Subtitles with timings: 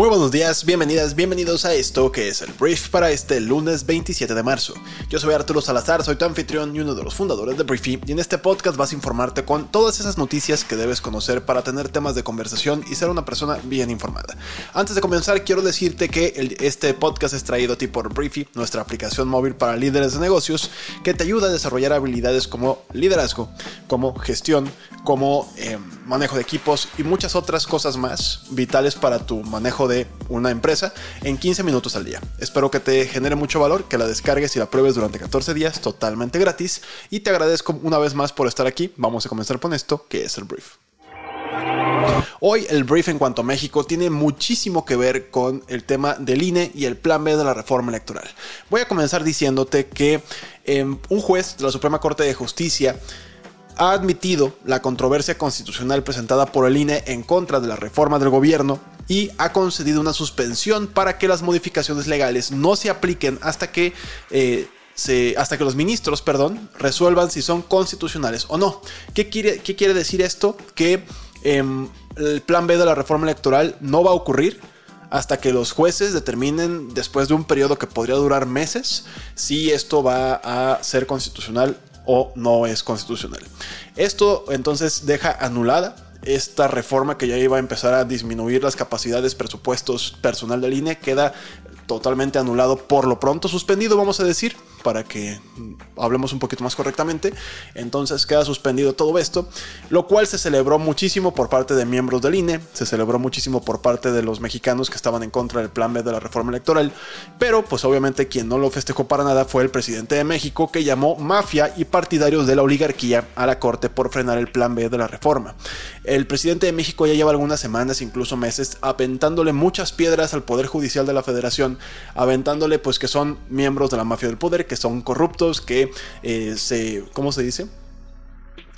[0.00, 4.34] Muy buenos días, bienvenidas, bienvenidos a esto que es el brief para este lunes 27
[4.34, 4.72] de marzo.
[5.10, 8.12] Yo soy Arturo Salazar, soy tu anfitrión y uno de los fundadores de Briefy y
[8.12, 11.90] en este podcast vas a informarte con todas esas noticias que debes conocer para tener
[11.90, 14.38] temas de conversación y ser una persona bien informada.
[14.72, 18.80] Antes de comenzar quiero decirte que este podcast es traído a ti por Briefy, nuestra
[18.80, 20.70] aplicación móvil para líderes de negocios
[21.04, 23.50] que te ayuda a desarrollar habilidades como liderazgo,
[23.86, 24.72] como gestión,
[25.04, 29.89] como eh, manejo de equipos y muchas otras cosas más vitales para tu manejo de
[30.28, 32.20] una empresa en 15 minutos al día.
[32.38, 35.80] Espero que te genere mucho valor, que la descargues y la pruebes durante 14 días
[35.80, 38.92] totalmente gratis y te agradezco una vez más por estar aquí.
[38.96, 40.76] Vamos a comenzar con esto, que es el brief.
[42.40, 46.42] Hoy el brief en cuanto a México tiene muchísimo que ver con el tema del
[46.42, 48.28] INE y el plan B de la reforma electoral.
[48.70, 50.22] Voy a comenzar diciéndote que
[50.64, 52.98] eh, un juez de la Suprema Corte de Justicia
[53.76, 58.28] ha admitido la controversia constitucional presentada por el INE en contra de la reforma del
[58.28, 58.78] gobierno
[59.10, 63.92] y ha concedido una suspensión para que las modificaciones legales no se apliquen hasta que
[64.30, 68.80] eh, se, hasta que los ministros, perdón, resuelvan si son constitucionales o no.
[69.12, 70.56] ¿Qué quiere, qué quiere decir esto?
[70.76, 71.02] Que
[71.42, 74.60] em, el plan B de la reforma electoral no va a ocurrir
[75.10, 80.04] hasta que los jueces determinen, después de un periodo que podría durar meses, si esto
[80.04, 83.42] va a ser constitucional o no es constitucional.
[83.96, 89.34] Esto entonces deja anulada esta reforma que ya iba a empezar a disminuir las capacidades
[89.34, 91.32] presupuestos personal del INE queda
[91.86, 95.38] totalmente anulado por lo pronto suspendido vamos a decir para que
[95.96, 97.32] hablemos un poquito más correctamente.
[97.74, 99.48] Entonces queda suspendido todo esto,
[99.88, 103.82] lo cual se celebró muchísimo por parte de miembros del INE, se celebró muchísimo por
[103.82, 106.92] parte de los mexicanos que estaban en contra del plan B de la reforma electoral,
[107.38, 110.84] pero pues obviamente quien no lo festejó para nada fue el presidente de México que
[110.84, 114.88] llamó mafia y partidarios de la oligarquía a la corte por frenar el plan B
[114.88, 115.54] de la reforma.
[116.04, 120.66] El presidente de México ya lleva algunas semanas, incluso meses, aventándole muchas piedras al Poder
[120.66, 121.78] Judicial de la Federación,
[122.14, 125.90] aventándole pues que son miembros de la mafia del poder, que son corruptos, que
[126.22, 127.66] eh, se, ¿cómo se dice?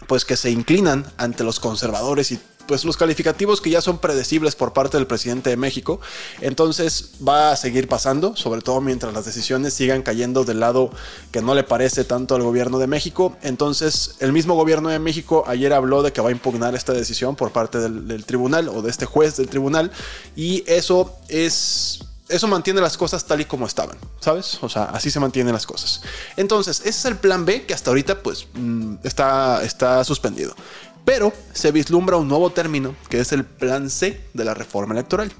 [0.07, 4.57] Pues que se inclinan ante los conservadores y pues los calificativos que ya son predecibles
[4.57, 6.01] por parte del presidente de México.
[6.41, 10.89] Entonces va a seguir pasando, sobre todo mientras las decisiones sigan cayendo del lado
[11.31, 13.37] que no le parece tanto al gobierno de México.
[13.43, 17.37] Entonces el mismo gobierno de México ayer habló de que va a impugnar esta decisión
[17.37, 19.93] por parte del, del tribunal o de este juez del tribunal
[20.35, 24.59] y eso es eso mantiene las cosas tal y como estaban, ¿sabes?
[24.63, 26.03] O sea, así se mantienen las cosas.
[26.37, 30.55] Entonces, ese es el plan B que hasta ahorita pues mm, está, está suspendido.
[31.05, 35.33] Pero se vislumbra un nuevo término que es el plan C de la reforma electoral.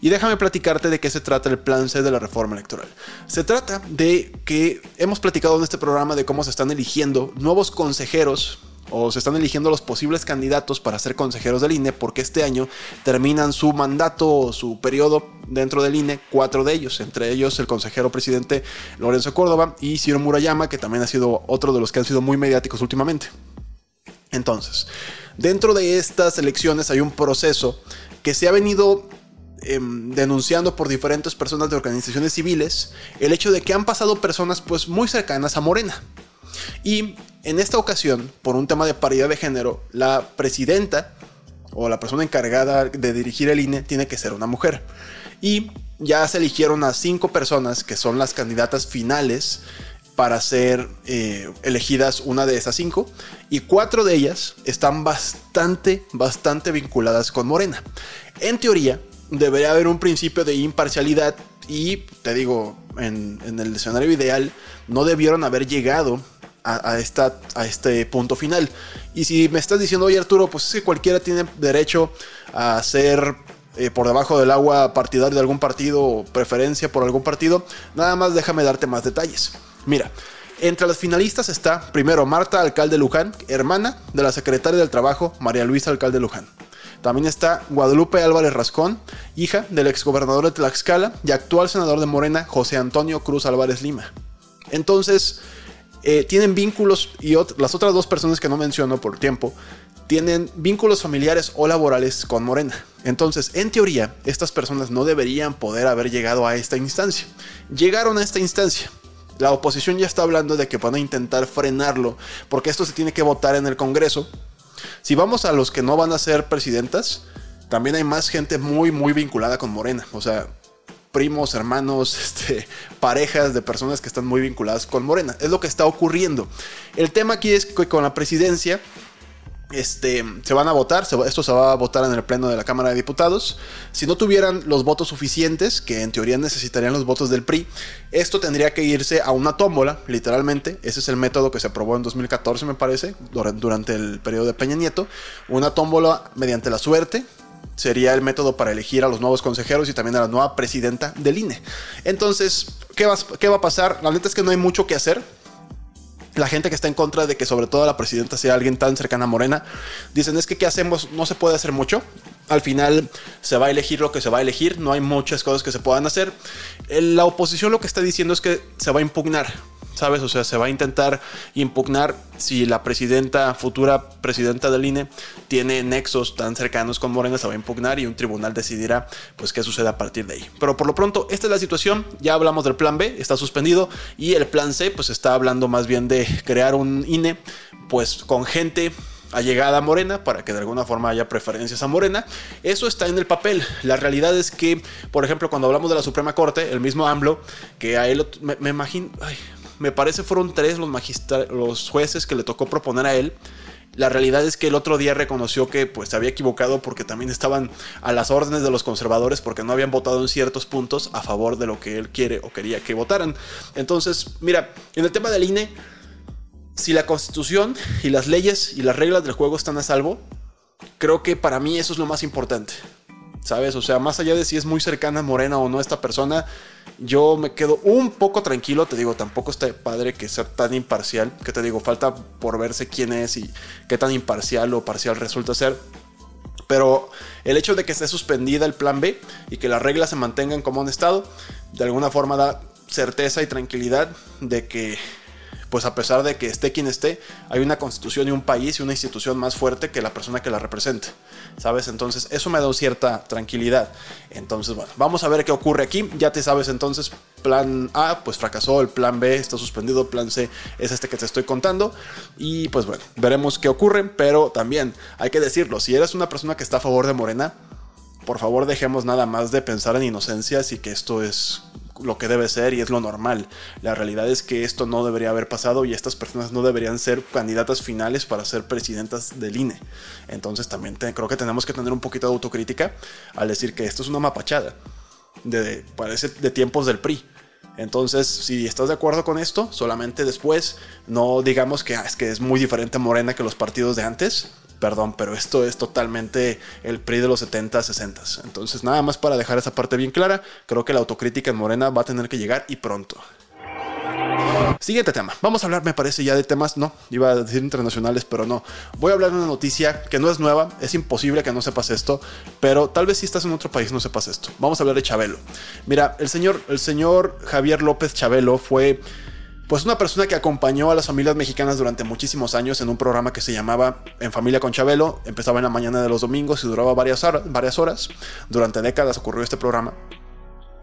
[0.00, 2.88] Y déjame platicarte de qué se trata el plan C de la reforma electoral.
[3.26, 7.70] Se trata de que hemos platicado en este programa de cómo se están eligiendo nuevos
[7.70, 12.42] consejeros o se están eligiendo los posibles candidatos para ser consejeros del INE porque este
[12.42, 12.68] año
[13.04, 17.66] terminan su mandato o su periodo dentro del INE, cuatro de ellos, entre ellos el
[17.66, 18.62] consejero presidente
[18.98, 22.20] Lorenzo Córdoba y Ciro Murayama, que también ha sido otro de los que han sido
[22.20, 23.28] muy mediáticos últimamente.
[24.30, 24.86] Entonces,
[25.36, 27.80] dentro de estas elecciones hay un proceso
[28.22, 29.08] que se ha venido
[29.62, 34.60] em, denunciando por diferentes personas de organizaciones civiles el hecho de que han pasado personas
[34.60, 36.02] pues muy cercanas a Morena.
[36.82, 41.14] Y en esta ocasión, por un tema de paridad de género, la presidenta
[41.72, 44.82] o la persona encargada de dirigir el INE tiene que ser una mujer.
[45.40, 49.60] Y ya se eligieron a cinco personas que son las candidatas finales
[50.16, 53.10] para ser eh, elegidas una de esas cinco.
[53.48, 57.82] Y cuatro de ellas están bastante, bastante vinculadas con Morena.
[58.40, 59.00] En teoría,
[59.30, 61.36] debería haber un principio de imparcialidad
[61.68, 64.52] y, te digo, en, en el escenario ideal,
[64.88, 66.20] no debieron haber llegado
[66.64, 68.68] a, este punto final.
[69.14, 72.12] Y si me estás diciendo, oye Arturo, pues es que cualquiera tiene derecho
[72.52, 73.36] a ser
[73.76, 77.64] eh, por debajo del agua partidario de algún partido o preferencia por algún partido,
[77.94, 79.52] nada más déjame darte más detalles.
[79.86, 80.10] Mira,
[80.60, 85.64] entre las finalistas está primero Marta Alcalde Luján, hermana de la secretaria del Trabajo María
[85.64, 86.46] Luisa Alcalde Luján.
[87.00, 89.00] También está Guadalupe Álvarez Rascón,
[89.36, 94.12] hija del exgobernador de Tlaxcala y actual senador de Morena José Antonio Cruz Álvarez Lima.
[94.70, 95.40] Entonces,
[96.02, 99.54] eh, tienen vínculos y las otras dos personas que no menciono por tiempo
[100.06, 102.84] tienen vínculos familiares o laborales con Morena.
[103.04, 107.26] Entonces, en teoría, estas personas no deberían poder haber llegado a esta instancia.
[107.72, 108.90] Llegaron a esta instancia.
[109.38, 112.18] La oposición ya está hablando de que van a intentar frenarlo
[112.48, 114.28] porque esto se tiene que votar en el Congreso.
[115.02, 117.22] Si vamos a los que no van a ser presidentas,
[117.68, 120.04] también hay más gente muy, muy vinculada con Morena.
[120.12, 120.48] O sea,
[121.12, 122.66] primos, hermanos, este,
[123.00, 125.36] parejas de personas que están muy vinculadas con Morena.
[125.40, 126.48] Es lo que está ocurriendo.
[126.96, 128.80] El tema aquí es que con la presidencia
[129.72, 132.64] este, se van a votar, esto se va a votar en el Pleno de la
[132.64, 133.58] Cámara de Diputados.
[133.92, 137.66] Si no tuvieran los votos suficientes, que en teoría necesitarían los votos del PRI,
[138.10, 140.78] esto tendría que irse a una tómbola, literalmente.
[140.82, 144.54] Ese es el método que se aprobó en 2014, me parece, durante el periodo de
[144.54, 145.06] Peña Nieto.
[145.48, 147.24] Una tómbola mediante la suerte,
[147.80, 151.14] sería el método para elegir a los nuevos consejeros y también a la nueva presidenta
[151.16, 151.62] del INE.
[152.04, 154.00] Entonces, ¿qué va, ¿qué va, a pasar?
[154.02, 155.22] La neta es que no hay mucho que hacer
[156.34, 158.96] la gente que está en contra de que sobre todo la presidenta sea alguien tan
[158.96, 159.64] cercana a Morena,
[160.12, 161.08] dicen es que ¿qué hacemos?
[161.12, 162.02] No se puede hacer mucho.
[162.48, 163.08] Al final
[163.40, 165.72] se va a elegir lo que se va a elegir, no hay muchas cosas que
[165.72, 166.32] se puedan hacer.
[166.88, 169.52] La oposición lo que está diciendo es que se va a impugnar.
[169.94, 170.22] ¿Sabes?
[170.22, 171.20] O sea, se va a intentar
[171.54, 175.08] impugnar si la presidenta, futura presidenta del INE,
[175.48, 179.06] tiene nexos tan cercanos con Morena, se va a impugnar y un tribunal decidirá,
[179.36, 180.50] pues, qué sucede a partir de ahí.
[180.58, 182.06] Pero por lo pronto, esta es la situación.
[182.20, 185.86] Ya hablamos del plan B, está suspendido, y el plan C, pues, está hablando más
[185.86, 187.36] bien de crear un INE,
[187.88, 188.92] pues, con gente
[189.32, 192.26] allegada a Morena para que de alguna forma haya preferencias a Morena.
[192.62, 193.62] Eso está en el papel.
[193.82, 197.40] La realidad es que, por ejemplo, cuando hablamos de la Suprema Corte, el mismo AMLO,
[197.78, 199.36] que a él me, imagino, ay,
[199.80, 200.90] me parece fueron tres los,
[201.50, 203.32] los jueces que le tocó proponer a él.
[203.96, 207.30] La realidad es que el otro día reconoció que pues se había equivocado porque también
[207.30, 207.70] estaban
[208.02, 211.56] a las órdenes de los conservadores porque no habían votado en ciertos puntos a favor
[211.56, 213.34] de lo que él quiere o quería que votaran.
[213.74, 215.70] Entonces, mira, en el tema del INE,
[216.74, 220.20] si la constitución y las leyes y las reglas del juego están a salvo,
[220.98, 222.74] creo que para mí eso es lo más importante.
[223.42, 223.74] ¿Sabes?
[223.74, 226.44] O sea, más allá de si es muy cercana a Morena o no esta persona,
[226.98, 228.86] yo me quedo un poco tranquilo.
[228.86, 231.32] Te digo, tampoco está padre que sea tan imparcial.
[231.44, 233.50] Que te digo, falta por verse quién es y
[233.88, 235.76] qué tan imparcial o parcial resulta ser.
[236.66, 237.10] Pero
[237.44, 239.20] el hecho de que esté suspendida el plan B
[239.50, 241.24] y que las reglas se mantengan como han estado,
[241.72, 244.10] de alguna forma da certeza y tranquilidad
[244.40, 244.98] de que
[245.70, 248.82] pues a pesar de que esté quien esté, hay una constitución y un país y
[248.82, 251.08] una institución más fuerte que la persona que la represente,
[251.58, 251.86] ¿sabes?
[251.88, 253.88] Entonces eso me da cierta tranquilidad.
[254.30, 256.10] Entonces, bueno, vamos a ver qué ocurre aquí.
[256.18, 257.12] Ya te sabes entonces,
[257.42, 261.24] plan A, pues fracasó, el plan B está suspendido, plan C es este que te
[261.24, 261.94] estoy contando.
[262.36, 266.56] Y pues bueno, veremos qué ocurre, pero también hay que decirlo, si eres una persona
[266.56, 267.54] que está a favor de Morena,
[268.26, 271.62] por favor dejemos nada más de pensar en inocencias y que esto es
[272.02, 273.48] lo que debe ser y es lo normal.
[273.82, 277.22] La realidad es que esto no debería haber pasado y estas personas no deberían ser
[277.24, 279.80] candidatas finales para ser presidentas del INE.
[280.28, 282.92] Entonces también creo que tenemos que tener un poquito de autocrítica
[283.34, 284.74] al decir que esto es una mapachada.
[285.44, 287.24] De, parece de tiempos del PRI.
[287.76, 290.76] Entonces, si estás de acuerdo con esto, solamente después
[291.06, 294.50] no digamos que ah, es que es muy diferente Morena que los partidos de antes
[294.80, 298.22] perdón, pero esto es totalmente el PRI de los 70, 60.
[298.44, 301.90] Entonces, nada más para dejar esa parte bien clara, creo que la autocrítica en Morena
[301.90, 303.20] va a tener que llegar y pronto.
[304.80, 305.34] Siguiente tema.
[305.42, 308.64] Vamos a hablar, me parece, ya de temas, no, iba a decir internacionales, pero no.
[308.98, 311.90] Voy a hablar de una noticia que no es nueva, es imposible que no sepas
[311.90, 312.20] esto,
[312.60, 314.48] pero tal vez si estás en otro país no sepas esto.
[314.58, 315.38] Vamos a hablar de Chabelo.
[315.86, 319.00] Mira, el señor, el señor Javier López Chabelo fue
[319.70, 323.32] pues una persona que acompañó a las familias mexicanas durante muchísimos años en un programa
[323.32, 326.66] que se llamaba En Familia con Chabelo, empezaba en la mañana de los domingos y
[326.66, 328.08] duraba varias, varias horas.
[328.48, 329.94] Durante décadas ocurrió este programa.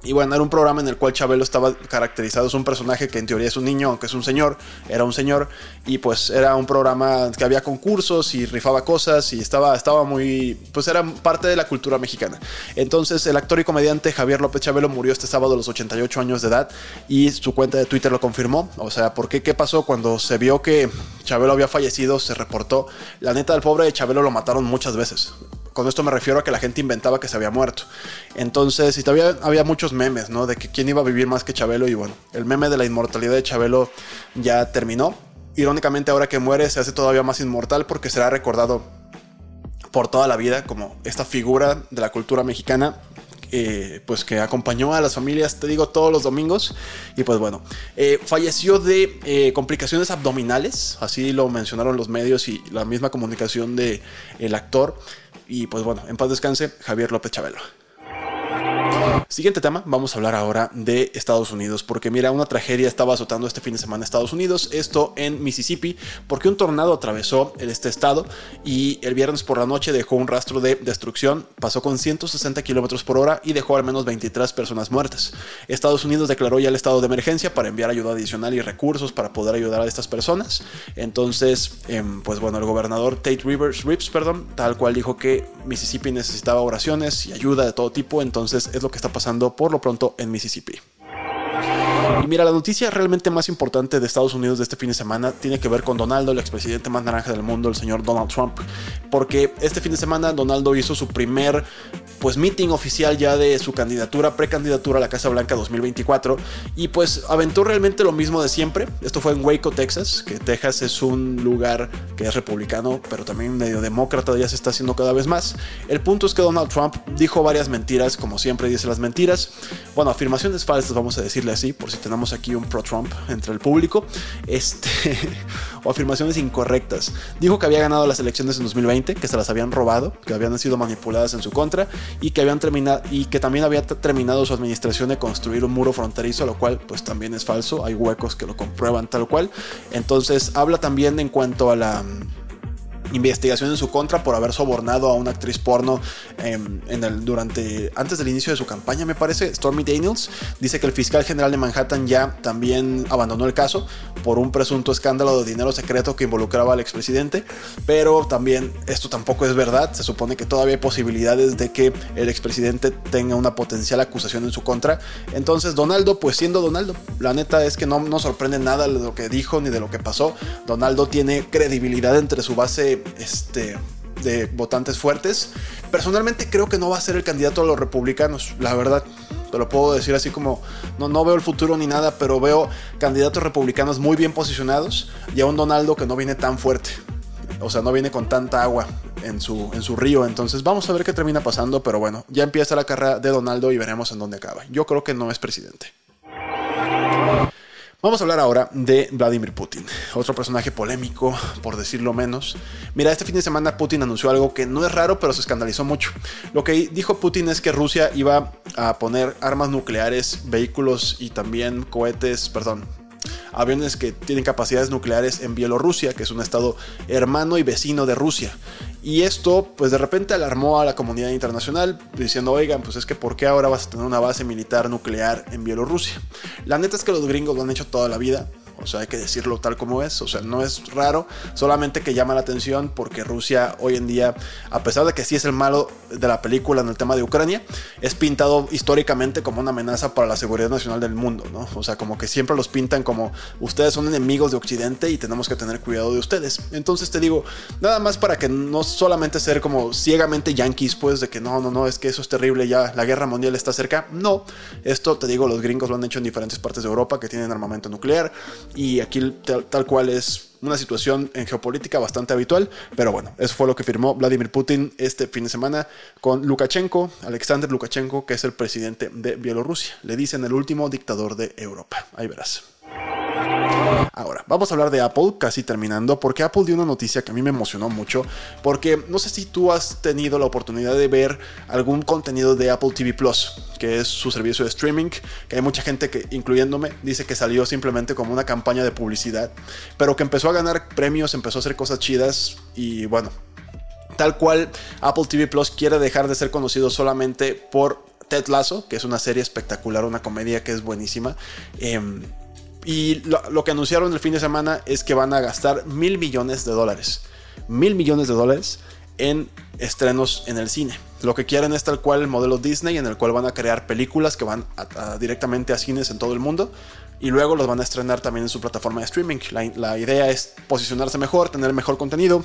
[0.04, 3.20] Y bueno, era un programa en el cual Chabelo estaba caracterizado, es un personaje que
[3.20, 5.50] en teoría es un niño, aunque es un señor, era un señor,
[5.86, 10.58] y pues era un programa que había concursos y rifaba cosas y estaba, estaba muy,
[10.72, 12.40] pues era parte de la cultura mexicana.
[12.76, 16.42] Entonces el actor y comediante Javier López Chabelo murió este sábado a los 88 años
[16.42, 16.70] de edad
[17.08, 18.70] y su cuenta de Twitter lo confirmó.
[18.78, 19.42] O sea, ¿por qué?
[19.42, 19.84] ¿Qué pasó?
[19.84, 20.90] Cuando se vio que
[21.24, 22.88] Chabelo había fallecido, se reportó.
[23.20, 25.34] La neta, del pobre de Chabelo lo mataron muchas veces.
[25.74, 27.84] Con esto me refiero a que la gente inventaba que se había muerto.
[28.34, 30.48] Entonces, y todavía había muchos memes, ¿no?
[30.48, 31.88] De que quién iba a vivir más que Chabelo.
[31.88, 33.90] Y bueno, el meme de la inmortalidad de Chabelo
[34.36, 35.16] ya terminó.
[35.56, 38.84] Irónicamente, ahora que muere, se hace todavía más inmortal porque será recordado
[39.92, 43.02] por toda la vida como esta figura de la cultura mexicana
[43.52, 46.76] eh, pues que acompañó a las familias, te digo, todos los domingos.
[47.16, 47.62] Y pues bueno,
[47.96, 53.76] eh, falleció de eh, complicaciones abdominales, así lo mencionaron los medios y la misma comunicación
[53.76, 54.02] del
[54.40, 55.00] el actor.
[55.48, 57.58] Y pues bueno, en paz descanse Javier López Chabelo.
[59.30, 63.46] Siguiente tema, vamos a hablar ahora de Estados Unidos, porque mira, una tragedia estaba azotando
[63.46, 68.26] este fin de semana Estados Unidos, esto en Mississippi, porque un tornado atravesó este estado
[68.64, 73.04] y el viernes por la noche dejó un rastro de destrucción, pasó con 160 kilómetros
[73.04, 75.34] por hora y dejó al menos 23 personas muertas.
[75.68, 79.34] Estados Unidos declaró ya el estado de emergencia para enviar ayuda adicional y recursos para
[79.34, 80.64] poder ayudar a estas personas.
[80.96, 86.14] Entonces, em, pues bueno, el gobernador Tate Rivers, Rips, perdón, tal cual dijo que Mississippi
[86.14, 89.17] necesitaba oraciones y ayuda de todo tipo, entonces es lo que está pasando
[89.56, 90.80] por lo pronto en Mississippi.
[92.24, 95.32] Y mira, la noticia realmente más importante de Estados Unidos de este fin de semana
[95.32, 98.60] tiene que ver con Donaldo, el expresidente más naranja del mundo, el señor Donald Trump.
[99.12, 101.64] Porque este fin de semana Donaldo hizo su primer
[102.20, 106.38] pues meeting oficial ya de su candidatura, precandidatura a la Casa Blanca 2024
[106.76, 108.88] y pues aventó realmente lo mismo de siempre.
[109.02, 113.58] Esto fue en Waco, Texas, que Texas es un lugar que es republicano, pero también
[113.58, 115.56] medio demócrata, ya se está haciendo cada vez más.
[115.88, 119.50] El punto es que Donald Trump dijo varias mentiras, como siempre dice las mentiras.
[119.96, 123.60] Bueno, afirmaciones falsas, vamos a decirle así, por si tenemos aquí un pro-Trump entre el
[123.60, 124.06] público.
[124.48, 124.90] Este,
[125.84, 127.14] o afirmaciones incorrectas.
[127.40, 130.58] Dijo que había ganado las elecciones en 2020, que se las habían robado, que habían
[130.60, 131.88] sido manipuladas en su contra
[132.22, 135.94] y que habían terminado y que también había terminado su administración de construir un muro
[135.94, 137.86] fronterizo, lo cual pues también es falso.
[137.86, 139.50] Hay huecos que lo comprueban tal cual.
[139.92, 142.04] Entonces habla también en cuanto a la
[143.14, 146.02] investigación en su contra por haber sobornado a una actriz porno
[146.40, 149.54] em, en el, durante antes del inicio de su campaña, me parece.
[149.54, 153.88] Stormy Daniels dice que el fiscal general de Manhattan ya también abandonó el caso
[154.24, 157.44] por un presunto escándalo de dinero secreto que involucraba al expresidente,
[157.86, 159.94] pero también esto tampoco es verdad.
[159.94, 164.52] Se supone que todavía hay posibilidades de que el expresidente tenga una potencial acusación en
[164.52, 165.00] su contra.
[165.34, 169.16] Entonces, Donaldo, pues siendo Donaldo, la neta es que no nos sorprende nada de lo
[169.16, 170.36] que dijo ni de lo que pasó.
[170.66, 173.78] Donaldo tiene credibilidad entre su base este,
[174.24, 175.52] de votantes fuertes.
[175.92, 179.04] Personalmente creo que no va a ser el candidato a los republicanos, la verdad.
[179.52, 180.62] Te lo puedo decir así como,
[181.00, 185.42] no, no veo el futuro ni nada, pero veo candidatos republicanos muy bien posicionados y
[185.42, 186.90] a un Donaldo que no viene tan fuerte.
[187.60, 188.86] O sea, no viene con tanta agua
[189.24, 190.26] en su, en su río.
[190.26, 191.82] Entonces vamos a ver qué termina pasando.
[191.82, 194.64] Pero bueno, ya empieza la carrera de Donaldo y veremos en dónde acaba.
[194.70, 195.94] Yo creo que no es presidente.
[198.08, 202.56] Vamos a hablar ahora de Vladimir Putin, otro personaje polémico, por decirlo menos.
[202.96, 205.84] Mira, este fin de semana Putin anunció algo que no es raro, pero se escandalizó
[205.84, 206.12] mucho.
[206.54, 211.84] Lo que dijo Putin es que Rusia iba a poner armas nucleares, vehículos y también
[211.84, 212.86] cohetes, perdón,
[213.58, 218.14] aviones que tienen capacidades nucleares en Bielorrusia, que es un estado hermano y vecino de
[218.16, 218.56] Rusia.
[219.02, 223.16] Y esto, pues de repente alarmó a la comunidad internacional, diciendo, oigan, pues es que
[223.16, 226.22] ¿por qué ahora vas a tener una base militar nuclear en Bielorrusia?
[226.66, 228.48] La neta es que los gringos lo han hecho toda la vida.
[228.82, 230.22] O sea, hay que decirlo tal como es.
[230.22, 234.36] O sea, no es raro, solamente que llama la atención porque Rusia hoy en día,
[234.70, 237.24] a pesar de que sí es el malo de la película en el tema de
[237.24, 237.64] Ucrania,
[238.02, 241.68] es pintado históricamente como una amenaza para la seguridad nacional del mundo, ¿no?
[241.76, 245.50] O sea, como que siempre los pintan como ustedes son enemigos de Occidente y tenemos
[245.50, 246.60] que tener cuidado de ustedes.
[246.72, 247.44] Entonces te digo,
[247.82, 251.72] nada más para que no solamente ser como ciegamente yanquis, pues de que no, no,
[251.72, 254.08] no, es que eso es terrible, ya la guerra mundial está cerca.
[254.12, 254.46] No,
[254.84, 257.52] esto te digo, los gringos lo han hecho en diferentes partes de Europa que tienen
[257.52, 258.32] armamento nuclear
[258.76, 259.36] y aquí
[259.70, 263.84] tal, cual es una situación en geopolítica bastante habitual, pero bueno, eso fue lo que
[263.84, 265.88] firmó Vladimir Putin este fin de semana
[266.22, 269.96] con Lukashenko, Alexander Lukashenko, que es el presidente de Bielorrusia.
[270.04, 272.06] Le dicen el último dictador de Europa.
[272.16, 272.64] Ahí verás.
[274.14, 277.34] Ahora, vamos a hablar de Apple, casi terminando, porque Apple dio una noticia que a
[277.34, 278.24] mí me emocionó mucho,
[278.64, 282.92] porque no sé si tú has tenido la oportunidad de ver algún contenido de Apple
[282.92, 285.10] TV Plus, que es su servicio de streaming,
[285.48, 289.52] que hay mucha gente que, incluyéndome, dice que salió simplemente como una campaña de publicidad,
[289.98, 293.30] pero que empezó a ganar premios, empezó a hacer cosas chidas y bueno,
[294.18, 294.70] tal cual
[295.02, 299.20] Apple TV Plus quiere dejar de ser conocido solamente por Ted Lasso, que es una
[299.20, 301.38] serie espectacular, una comedia que es buenísima.
[301.80, 302.02] Eh,
[302.86, 306.66] y lo, que anunciaron el fin de semana es que van a gastar mil millones
[306.66, 307.22] de dólares.
[307.68, 308.80] Mil millones de dólares
[309.18, 310.98] en estrenos en el cine.
[311.22, 313.88] Lo que quieren es tal cual el modelo Disney en el cual van a crear
[313.88, 314.66] películas que van
[315.20, 316.72] directamente a cines en todo el mundo
[317.20, 319.40] y luego los van a estrenar también en su plataforma de streaming.
[319.52, 322.44] La, idea es posicionarse mejor, tener mejor contenido,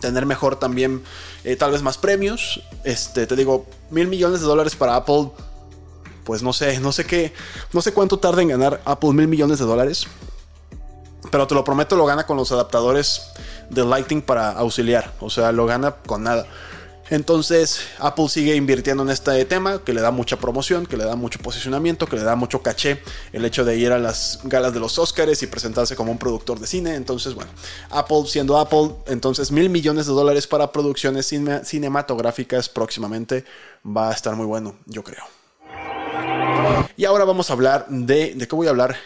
[0.00, 1.02] tener mejor también
[1.44, 2.62] eh, tal vez más premios.
[2.84, 5.30] Este, te digo, mil millones de dólares para Apple
[6.24, 7.32] pues no sé, no sé qué,
[7.72, 10.06] no sé cuánto tarda en ganar Apple mil millones de dólares.
[11.30, 13.22] Pero te lo prometo, lo gana con los adaptadores
[13.70, 15.14] de Lighting para auxiliar.
[15.20, 16.46] O sea, lo gana con nada.
[17.10, 21.16] Entonces, Apple sigue invirtiendo en este tema, que le da mucha promoción, que le da
[21.16, 23.02] mucho posicionamiento, que le da mucho caché
[23.32, 26.58] el hecho de ir a las galas de los Oscars y presentarse como un productor
[26.58, 26.94] de cine.
[26.94, 27.50] Entonces, bueno,
[27.90, 31.30] Apple siendo Apple, entonces mil millones de dólares para producciones
[31.64, 33.44] cinematográficas próximamente
[33.86, 35.24] va a estar muy bueno, yo creo.
[36.96, 38.34] Y ahora vamos a hablar de...
[38.34, 38.96] ¿De qué voy a hablar?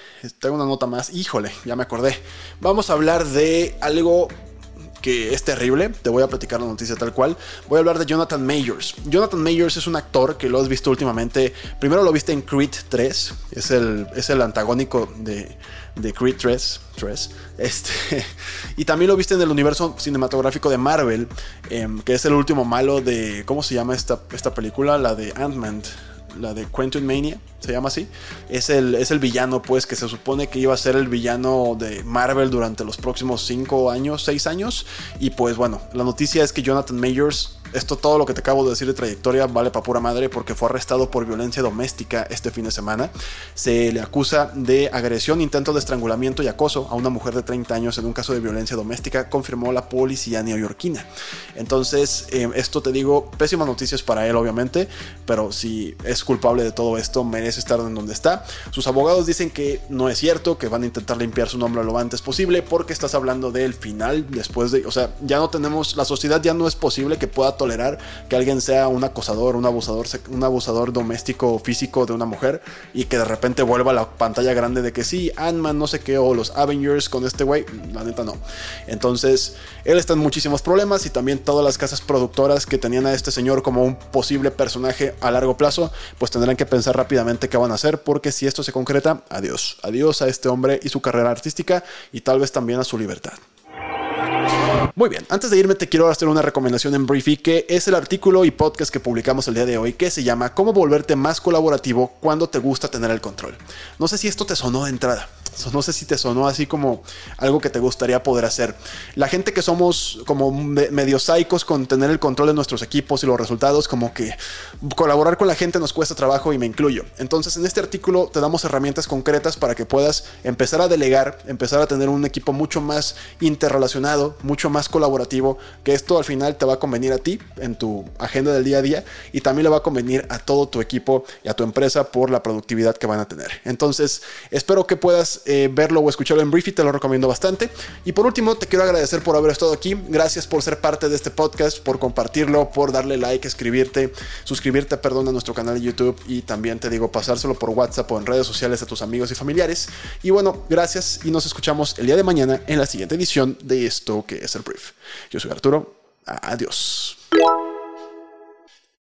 [0.41, 1.11] Tengo una nota más.
[1.11, 2.19] Híjole, ya me acordé.
[2.61, 4.29] Vamos a hablar de algo
[5.01, 5.89] que es terrible.
[5.89, 7.35] Te voy a platicar la noticia tal cual.
[7.67, 8.95] Voy a hablar de Jonathan Majors.
[9.07, 11.55] Jonathan Majors es un actor que lo has visto últimamente.
[11.81, 13.35] Primero lo viste en Creed 3.
[13.53, 15.57] Es el, es el antagónico de,
[15.95, 16.81] de Creed 3.
[16.97, 18.27] 3 este,
[18.77, 21.27] y también lo viste en el universo cinematográfico de Marvel.
[21.71, 23.45] Em, que es el último malo de...
[23.47, 24.99] ¿Cómo se llama esta, esta película?
[24.99, 25.83] La de Ant-Man
[26.41, 28.09] la de Quentin Mania, se llama así.
[28.49, 31.77] Es el, es el villano, pues, que se supone que iba a ser el villano
[31.79, 34.87] de Marvel durante los próximos 5 años, 6 años.
[35.21, 38.65] Y pues bueno, la noticia es que Jonathan Majors esto todo lo que te acabo
[38.65, 42.51] de decir de trayectoria vale para pura madre porque fue arrestado por violencia doméstica este
[42.51, 43.11] fin de semana.
[43.55, 47.75] Se le acusa de agresión, intento de estrangulamiento y acoso a una mujer de 30
[47.75, 51.05] años en un caso de violencia doméstica, confirmó la policía neoyorquina.
[51.57, 54.89] Entonces, eh, esto te digo, pésimas noticias para él obviamente,
[55.27, 58.45] pero si es culpable de todo esto, merece estar en donde está.
[58.71, 61.97] Sus abogados dicen que no es cierto, que van a intentar limpiar su nombre lo
[61.99, 66.05] antes posible porque estás hablando del final después de, o sea, ya no tenemos, la
[66.05, 70.07] sociedad ya no es posible que pueda tolerar que alguien sea un acosador, un abusador,
[70.31, 72.61] un abusador doméstico o físico de una mujer
[72.93, 76.01] y que de repente vuelva a la pantalla grande de que sí, Ant-Man, no sé
[76.01, 78.37] qué, o los Avengers con este güey, la neta no.
[78.87, 83.13] Entonces, él está en muchísimos problemas y también todas las casas productoras que tenían a
[83.13, 87.57] este señor como un posible personaje a largo plazo, pues tendrán que pensar rápidamente qué
[87.57, 91.01] van a hacer, porque si esto se concreta, adiós, adiós a este hombre y su
[91.01, 93.35] carrera artística y tal vez también a su libertad.
[94.95, 97.95] Muy bien, antes de irme te quiero hacer una recomendación en Briefy, que es el
[97.95, 101.41] artículo y podcast que publicamos el día de hoy, que se llama Cómo volverte más
[101.41, 103.57] colaborativo cuando te gusta tener el control.
[103.99, 105.29] No sé si esto te sonó de entrada.
[105.73, 107.03] No sé si te sonó así como
[107.37, 108.75] algo que te gustaría poder hacer.
[109.15, 113.27] La gente que somos como medio psicos con tener el control de nuestros equipos y
[113.27, 114.35] los resultados, como que
[114.97, 117.05] colaborar con la gente nos cuesta trabajo y me incluyo.
[117.19, 121.81] Entonces en este artículo te damos herramientas concretas para que puedas empezar a delegar, empezar
[121.81, 126.65] a tener un equipo mucho más interrelacionado, mucho más colaborativo, que esto al final te
[126.65, 129.71] va a convenir a ti en tu agenda del día a día y también le
[129.71, 133.07] va a convenir a todo tu equipo y a tu empresa por la productividad que
[133.07, 133.61] van a tener.
[133.65, 137.71] Entonces espero que puedas eh, verlo o escucharlo en Briefy, te lo recomiendo bastante.
[138.05, 139.97] Y por último, te quiero agradecer por haber estado aquí.
[140.09, 144.13] Gracias por ser parte de este podcast, por compartirlo, por darle like, escribirte,
[144.45, 148.19] suscribirte, perdón, a nuestro canal de YouTube y también te digo pasárselo por WhatsApp o
[148.19, 149.89] en redes sociales a tus amigos y familiares.
[150.23, 153.87] Y bueno, gracias y nos escuchamos el día de mañana en la siguiente edición de
[153.87, 154.93] esto que es el Brief.
[155.31, 155.95] Yo soy Arturo.
[156.27, 157.17] Adiós.